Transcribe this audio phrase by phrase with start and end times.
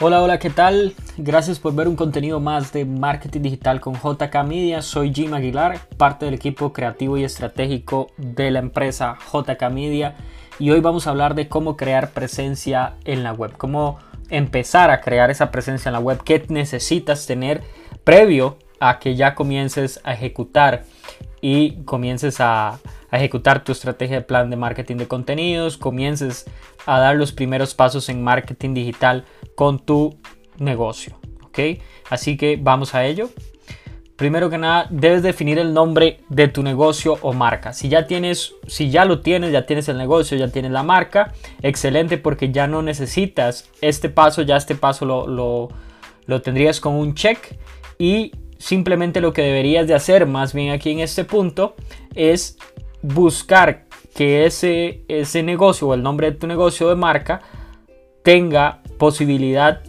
[0.00, 0.92] Hola, hola, ¿qué tal?
[1.16, 4.82] Gracias por ver un contenido más de marketing digital con JK Media.
[4.82, 10.16] Soy Jim Aguilar, parte del equipo creativo y estratégico de la empresa JK Media.
[10.58, 15.00] Y hoy vamos a hablar de cómo crear presencia en la web, cómo empezar a
[15.00, 17.62] crear esa presencia en la web, qué necesitas tener
[18.02, 20.82] previo a que ya comiences a ejecutar
[21.40, 22.80] y comiences a,
[23.12, 26.46] ejecutar tu estrategia de plan de marketing de contenidos, comiences
[26.84, 29.24] a dar los primeros pasos en marketing digital
[29.54, 30.18] con tu
[30.58, 31.18] negocio.
[31.44, 31.58] ¿Ok?
[32.10, 33.30] Así que vamos a ello.
[34.16, 37.72] Primero que nada, debes definir el nombre de tu negocio o marca.
[37.72, 41.32] Si ya tienes, si ya lo tienes, ya tienes el negocio, ya tienes la marca,
[41.62, 45.26] excelente porque ya no necesitas este paso, ya este paso lo,
[46.26, 47.56] lo, tendrías con un check
[47.98, 51.74] y simplemente lo que deberías de hacer más bien aquí en este punto
[52.14, 52.56] es
[53.02, 57.42] buscar que ese, ese negocio o el nombre de tu negocio de marca
[58.22, 59.80] tenga posibilidad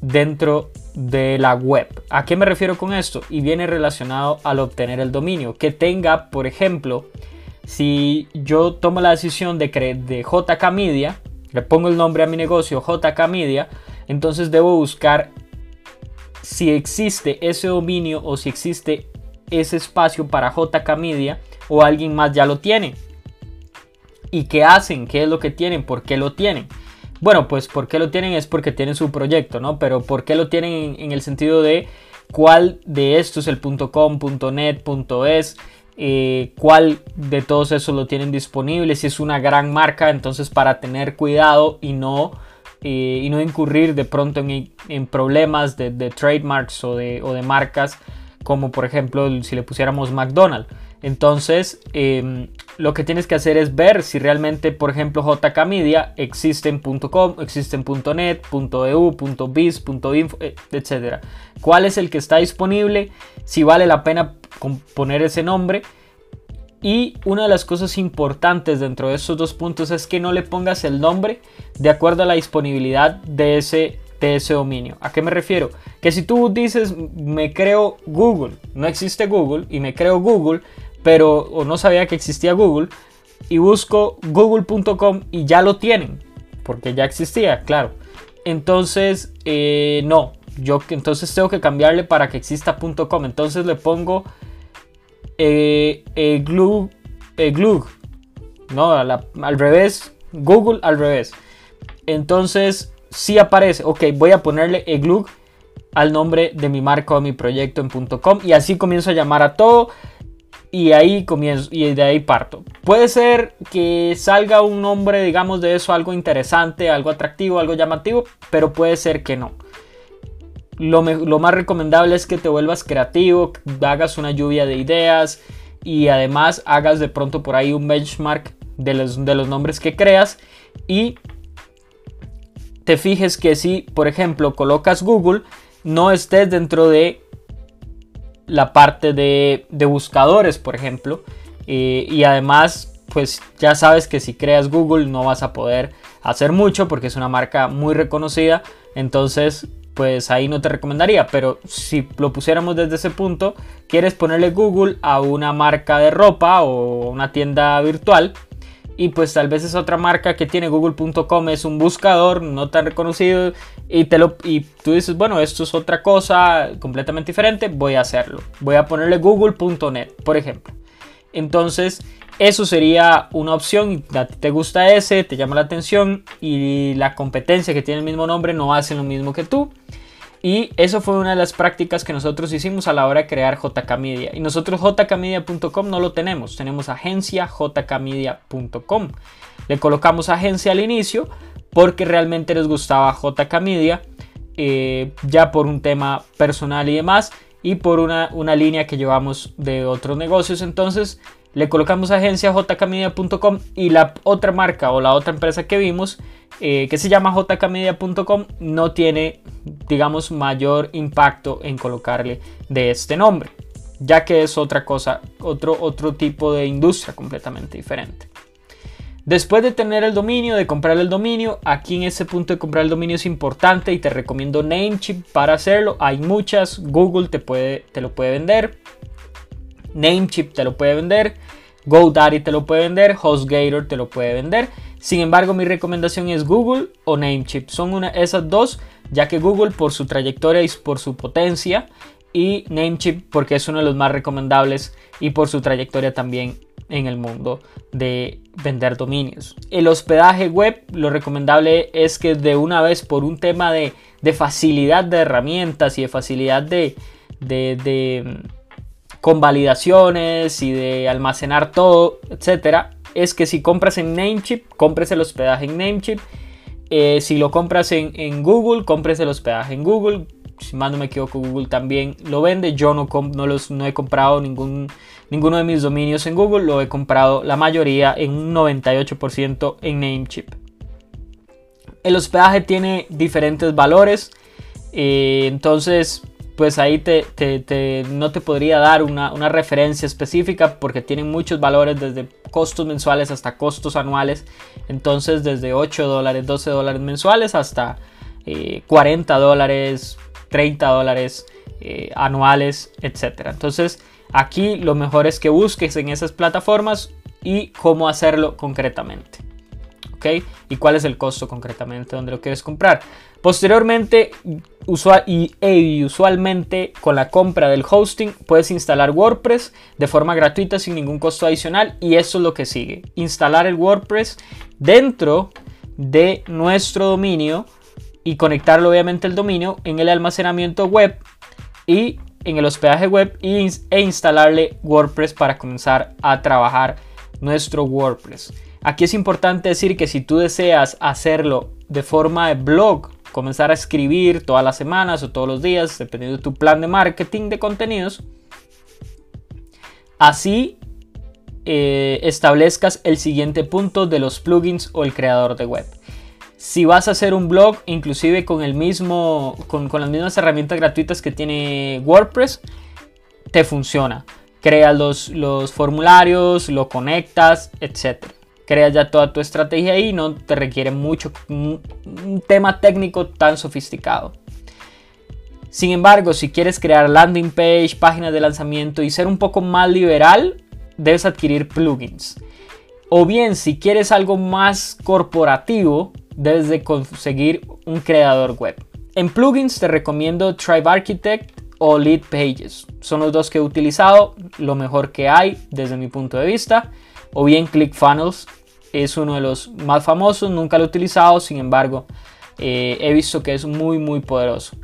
[0.00, 1.88] dentro de la web.
[2.10, 3.22] ¿A qué me refiero con esto?
[3.28, 5.54] Y viene relacionado al obtener el dominio.
[5.54, 7.06] Que tenga, por ejemplo,
[7.66, 11.20] si yo tomo la decisión de, de JK Media,
[11.52, 13.68] le pongo el nombre a mi negocio JK Media,
[14.06, 15.30] entonces debo buscar
[16.42, 19.08] si existe ese dominio o si existe
[19.50, 22.94] ese espacio para JK Media o alguien más ya lo tiene.
[24.30, 25.06] ¿Y qué hacen?
[25.06, 25.84] ¿Qué es lo que tienen?
[25.84, 26.68] ¿Por qué lo tienen?
[27.24, 28.34] Bueno, pues ¿por qué lo tienen?
[28.34, 29.78] Es porque tienen su proyecto, ¿no?
[29.78, 31.88] Pero ¿por qué lo tienen en, el sentido de
[32.30, 34.18] cuál de estos, el .com,
[34.52, 34.82] .net,
[35.26, 35.56] .es,
[35.96, 38.94] eh, cuál de todos esos lo tienen disponible?
[38.94, 42.32] Si es una gran marca, entonces para tener cuidado y no
[42.82, 47.98] eh, y no incurrir de pronto en, problemas de, trademarks o de, marcas
[48.42, 50.68] como por ejemplo si le pusiéramos McDonald's.
[51.00, 56.12] Entonces em, lo que tienes que hacer es ver si realmente por ejemplo JK Media
[56.16, 57.84] existe en .com, existe en
[58.16, 59.16] .net, .eu,
[59.48, 61.24] .biz, .info, eh, etc.
[61.60, 63.10] ¿Cuál es el que está disponible?
[63.44, 64.34] Si vale la pena
[64.94, 65.82] poner ese nombre
[66.84, 70.42] y una de las cosas importantes dentro de estos dos puntos es que no le
[70.42, 71.40] pongas el nombre
[71.78, 74.98] de acuerdo a la disponibilidad de ese, de ese dominio.
[75.00, 75.70] ¿A qué me refiero?
[76.02, 80.60] Que si tú dices, me creo Google, no existe Google y me creo Google,
[81.04, 82.88] pero no sabía que existía Google
[83.48, 86.24] y busco google.com y ya lo tienen,
[86.64, 87.92] porque ya existía, claro.
[88.44, 93.24] Entonces, eh, no, yo entonces tengo que cambiarle para que exista .com.
[93.24, 94.24] Entonces le pongo
[95.38, 96.90] eh, eh, glug,
[97.36, 97.86] eh, glug,
[98.74, 101.32] no, al revés, Google al revés.
[102.06, 105.28] Entonces, si aparece, ok, voy a ponerle glug
[105.94, 109.42] al nombre de mi marca o mi proyecto en .com y así comienzo a llamar
[109.42, 109.90] a todo
[110.74, 112.64] y ahí comienzo y de ahí parto.
[112.82, 118.24] Puede ser que salga un nombre, digamos, de eso algo interesante, algo atractivo, algo llamativo,
[118.50, 119.52] pero puede ser que no.
[120.78, 121.00] Lo,
[121.38, 123.52] más recomendable es que te vuelvas creativo,
[123.82, 125.40] hagas una lluvia de ideas
[125.84, 129.94] y además hagas de pronto por ahí un benchmark de los, de los nombres que
[129.94, 130.38] creas
[130.88, 131.14] y
[132.82, 135.42] te fijes que si, por ejemplo, colocas Google,
[135.84, 137.22] no estés dentro de
[138.46, 141.22] la parte de, buscadores, por ejemplo.
[141.66, 146.52] Eh, y además, pues ya sabes que si creas Google no vas a poder hacer
[146.52, 148.62] mucho porque es una marca muy reconocida.
[148.94, 151.26] Entonces, pues ahí no te recomendaría.
[151.28, 153.54] Pero si lo pusiéramos desde ese punto,
[153.88, 158.34] quieres ponerle Google a una marca de ropa o una tienda virtual.
[158.96, 162.84] Y pues tal vez es otra marca que tiene google.com, es un buscador no tan
[162.84, 163.52] reconocido
[163.88, 168.02] y, te lo, y tú dices, bueno, esto es otra cosa completamente diferente, voy a
[168.02, 168.40] hacerlo.
[168.60, 170.74] Voy a ponerle google.net, por ejemplo.
[171.32, 172.00] Entonces,
[172.38, 174.04] eso sería una opción.
[174.14, 178.04] A ti te gusta ese, te llama la atención y la competencia que tiene el
[178.04, 179.72] mismo nombre no hace lo mismo que tú.
[180.44, 183.58] Y eso fue una de las prácticas que nosotros hicimos a la hora de crear
[183.58, 184.30] JK Media.
[184.34, 189.08] Y nosotros jkmedia.com no lo tenemos, tenemos agencia jkmedia.com.
[189.68, 191.30] Le colocamos agencia al inicio
[191.70, 194.02] porque realmente les gustaba JK Media,
[194.58, 197.32] eh, ya por un tema personal y demás,
[197.62, 200.60] y por una, una línea que llevamos de otros negocios.
[200.60, 201.22] Entonces
[201.54, 206.18] le colocamos agencia jkmedia.com y la otra marca o la otra empresa que vimos
[206.60, 209.42] eh, que se llama jkmedia.com no tiene
[209.88, 213.50] digamos mayor impacto en colocarle de este nombre
[214.00, 218.28] ya que es otra cosa otro otro tipo de industria completamente diferente
[219.26, 222.84] Después de tener el dominio, de comprar el dominio, aquí en ese punto de comprar
[222.84, 225.96] el dominio es importante y te recomiendo Namecheap para hacerlo.
[225.98, 228.78] Hay muchas, Google te, puede, te lo puede vender,
[229.94, 231.36] Namecheap te lo puede vender.
[231.86, 234.68] GoDaddy te lo puede vender, HostGator te lo puede vender.
[235.04, 237.68] Sin embargo, mi recomendación es Google o Namecheap.
[237.68, 238.80] Son una, esas dos,
[239.10, 241.88] ya que Google por su trayectoria y por su potencia
[242.32, 246.58] y Namecheap porque es uno de los más recomendables y por su trayectoria también
[246.88, 247.60] en el mundo
[247.92, 249.56] de vender dominios.
[249.70, 253.92] El hospedaje web, lo recomendable es que de una vez por un tema de,
[254.32, 256.96] facilidad de herramientas y de facilidad de,
[257.40, 265.10] de, mm, convalidaciones y de almacenar todo, etcétera, es que si compras en Namecheap, compres
[265.12, 266.18] el hospedaje en Namecheap.
[266.90, 270.26] Eh, si lo compras en, Google, compres el hospedaje en Google
[270.58, 272.74] si más no me equivoco, Google también lo vende.
[272.74, 274.88] Yo no, no, los, no he comprado ningún,
[275.30, 280.00] ninguno de mis dominios en Google, lo he comprado la mayoría en un 98% en
[280.00, 280.54] Namecheap.
[282.02, 284.30] El hospedaje tiene diferentes valores,
[284.92, 286.22] eh, entonces
[286.56, 292.28] pues ahí te, no te podría dar una, referencia específica porque tienen muchos valores desde
[292.50, 294.44] costos mensuales hasta costos anuales.
[294.88, 297.98] Entonces desde 8 dólares, 12 dólares mensuales hasta
[298.86, 300.18] 40 eh, dólares,
[300.48, 301.46] 30 dólares
[301.80, 303.46] eh, anuales, etc.
[303.46, 304.00] Entonces
[304.32, 307.10] aquí lo mejor es que busques en esas plataformas
[307.42, 309.40] y cómo hacerlo concretamente.
[310.14, 310.26] ¿Ok?
[310.68, 313.00] Y cuál es el costo concretamente donde lo quieres comprar.
[313.44, 314.30] Posteriormente,
[315.60, 321.18] e usualmente con la compra del hosting puedes instalar WordPress de forma gratuita sin ningún
[321.18, 323.02] costo adicional y eso es lo que sigue.
[323.16, 324.38] Instalar el WordPress
[324.78, 325.50] dentro
[325.98, 327.66] de nuestro dominio
[328.24, 331.18] y conectarlo obviamente el dominio en el almacenamiento web
[331.86, 336.96] y en el hospedaje web e instalarle WordPress para comenzar a trabajar
[337.42, 338.54] nuestro WordPress.
[338.82, 343.74] Aquí es importante decir que si tú deseas hacerlo de forma de blog, comenzar a
[343.74, 347.58] escribir todas las semanas o todos los días, dependiendo de tu plan de marketing de
[347.58, 348.22] contenidos,
[350.20, 350.78] así
[351.64, 355.84] eh, establezcas el siguiente punto de los plugins o el creador de web.
[356.56, 361.20] Si vas a hacer un blog, inclusive con el mismo, con, las mismas herramientas gratuitas
[361.20, 362.60] que tiene WordPress,
[363.50, 364.24] te funciona.
[364.60, 368.26] Creas los, los formularios, lo conectas, etc.
[368.66, 371.80] Creas ya toda tu estrategia ahí, no te requiere mucho un
[372.46, 374.32] tema técnico tan sofisticado.
[375.74, 379.90] Sin embargo, si quieres crear landing page, páginas de lanzamiento y ser un poco más
[379.90, 380.62] liberal,
[380.96, 382.36] debes adquirir plugins.
[383.10, 388.76] O bien, si quieres algo más corporativo, debes de conseguir un creador web.
[389.16, 392.86] En plugins te recomiendo Tribe Architect o Lead Pages.
[393.00, 396.92] Son los dos que he utilizado, lo mejor que hay desde mi punto de vista.
[397.34, 398.46] O bien ClickFunnels
[398.92, 402.06] es uno de los más famosos, nunca lo he utilizado, sin embargo
[402.58, 404.76] eh, he visto que es muy muy poderoso.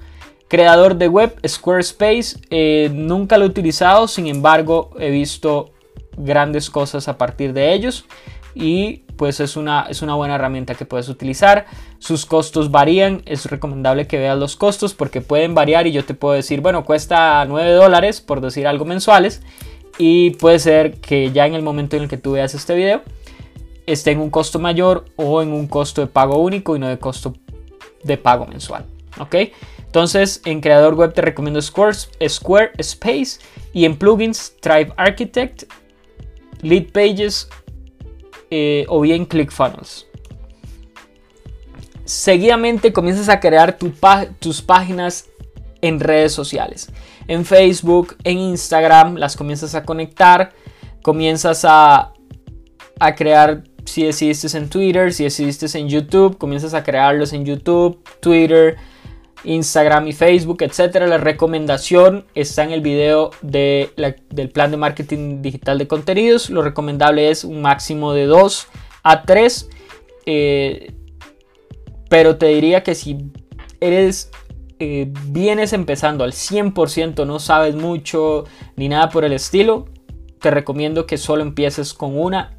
[0.48, 5.70] Creador de web Squarespace, eh, nunca lo he utilizado, sin embargo he visto
[6.16, 8.04] grandes cosas a partir de ellos
[8.52, 11.66] y pues es una, es una buena herramienta que puedes utilizar.
[11.98, 16.14] Sus costos varían, es recomendable que veas los costos porque pueden variar y yo te
[16.14, 19.42] puedo decir, bueno, cuesta 9 dólares por decir algo mensuales
[20.02, 23.02] y puede ser que ya en el momento en el que tú veas este video
[23.84, 26.98] esté en un costo mayor o en un costo de pago único y no de
[26.98, 27.34] costo
[28.02, 28.86] de pago mensual.
[29.18, 29.36] ¿Ok?
[29.84, 33.40] Entonces en creador web te recomiendo Squarespace
[33.74, 35.64] y en plugins Thrive Architect,
[36.62, 37.50] Lead Pages
[38.50, 40.06] eh, o bien ClickFunnels.
[42.06, 45.26] Seguidamente comienzas a crear tus páginas
[45.82, 46.90] en redes sociales.
[47.30, 50.50] En Facebook, en Instagram, las comienzas a conectar.
[51.00, 52.12] Comienzas a,
[52.98, 58.02] a crear, si decidiste en Twitter, si decidiste en YouTube, comienzas a crearlos en YouTube,
[58.18, 58.78] Twitter,
[59.44, 61.06] Instagram y Facebook, etcétera.
[61.06, 63.92] La recomendación está en el video de
[64.30, 66.50] del plan de marketing digital de contenidos.
[66.50, 68.66] Lo recomendable es un máximo de 2
[69.04, 69.70] a 3.
[70.26, 70.94] Eh,
[72.08, 73.30] pero te diría que si
[73.80, 74.32] eres
[74.80, 78.44] eh, vienes empezando al 100%, no sabes mucho
[78.76, 79.86] ni nada por el estilo,
[80.40, 82.56] te recomiendo que solo empieces con una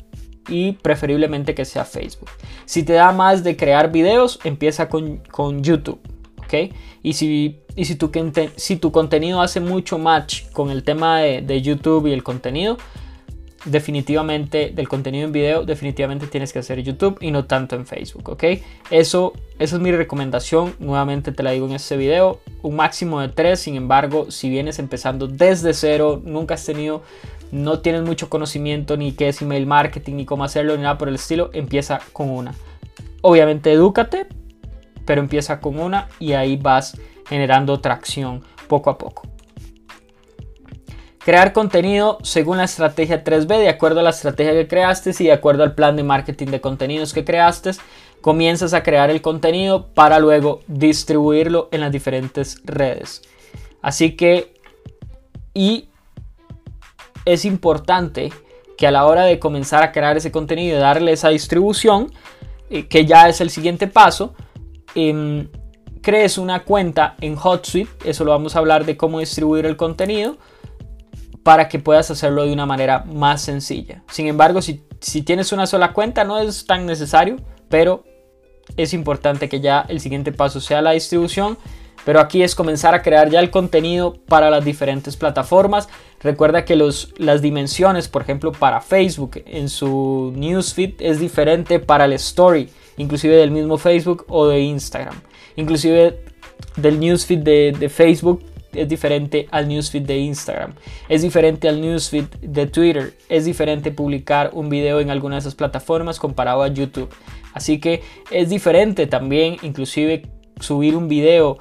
[0.47, 2.29] y preferiblemente que sea Facebook.
[2.65, 5.99] Si te da más de crear videos, empieza con, con YouTube.
[7.01, 8.11] Y si, y si, tu,
[8.55, 12.77] si tu contenido hace mucho match con el tema de, YouTube y el contenido,
[13.65, 18.29] definitivamente del contenido en video, definitivamente tienes que hacer YouTube y no tanto en Facebook,
[18.29, 18.43] ¿ok?
[18.89, 23.29] Eso, eso es mi recomendación, nuevamente te la digo en este video, un máximo de
[23.29, 27.03] 3, sin embargo, si vienes empezando desde cero, nunca has tenido,
[27.51, 31.09] no tienes mucho conocimiento ni qué es email marketing, ni cómo hacerlo, ni nada por
[31.09, 32.53] el estilo, empieza con una.
[33.21, 34.27] Obviamente edúcate,
[35.05, 39.30] pero empieza con una y ahí vas generando tracción poco a poco.
[41.23, 45.31] Crear contenido según la estrategia 3B, de acuerdo a la estrategia que creaste y de
[45.31, 47.71] acuerdo al plan de marketing de contenidos que creaste,
[48.21, 53.21] comienzas a crear el contenido para luego distribuirlo en las diferentes redes.
[53.81, 54.53] Así que,
[55.53, 55.89] y
[57.25, 58.31] es importante
[58.77, 62.11] que a la hora de comenzar a crear ese contenido y darle esa distribución,
[62.69, 64.33] eh, que ya es el siguiente paso,
[64.95, 65.49] em,
[66.01, 70.37] crees una cuenta en HotSuite, eso lo vamos a hablar de cómo distribuir el contenido,
[71.43, 74.03] para que puedas hacerlo de una manera más sencilla.
[74.09, 77.37] Sin embargo, si, si tienes una sola cuenta no es tan necesario,
[77.69, 78.03] pero
[78.77, 81.57] es importante que ya el siguiente paso sea la distribución
[82.03, 85.87] pero aquí es comenzar a crear ya el contenido para las diferentes plataformas.
[86.21, 92.05] Recuerda que los, las dimensiones, por ejemplo, para Facebook en su newsfeed es diferente para
[92.05, 95.15] el story, inclusive del mismo Facebook o de Instagram.
[95.55, 96.23] Inclusive
[96.75, 98.43] del newsfeed de, de Facebook
[98.73, 100.75] es diferente al newsfeed de Instagram,
[101.09, 105.55] es diferente al newsfeed de Twitter, es diferente publicar un video en alguna de esas
[105.55, 107.09] plataformas comparado a YouTube.
[107.53, 110.23] Así que es diferente también inclusive
[110.59, 111.57] subir un video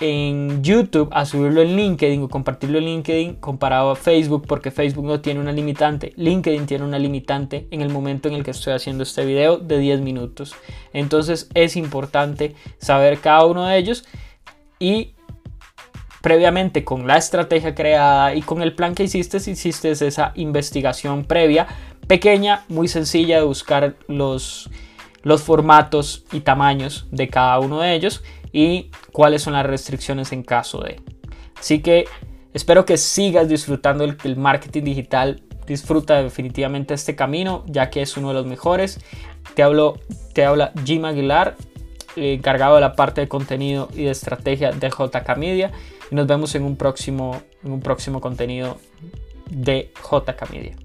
[0.00, 5.04] en YouTube a subirlo en LinkedIn o compartirlo en LinkedIn comparado a Facebook porque Facebook
[5.04, 6.14] no tiene una limitante.
[6.16, 9.78] LinkedIn tiene una limitante en el momento en el que estoy haciendo este video de
[9.78, 10.54] 10 minutos.
[10.94, 14.04] Entonces es importante saber cada uno de ellos
[14.78, 15.14] y
[16.20, 21.66] previamente con la estrategia creada y con el plan que hiciste, hiciste esa investigación previa,
[22.06, 24.70] pequeña, muy sencilla de buscar los,
[25.22, 28.22] los formatos y tamaños de cada uno de ellos
[28.52, 31.00] y cuáles son las restricciones en caso de.
[31.58, 32.06] Así que
[32.54, 35.42] espero que sigas disfrutando el, marketing digital.
[35.66, 38.98] Disfruta definitivamente este camino, ya que es uno de los mejores.
[39.54, 40.00] Te, hablo,
[40.32, 41.56] te habla Jim Aguilar,
[42.16, 45.70] encargado de la parte de contenido y de estrategia de JK Media.
[46.10, 48.78] Y nos vemos en un próximo, en un próximo contenido
[49.48, 50.76] de JK Media.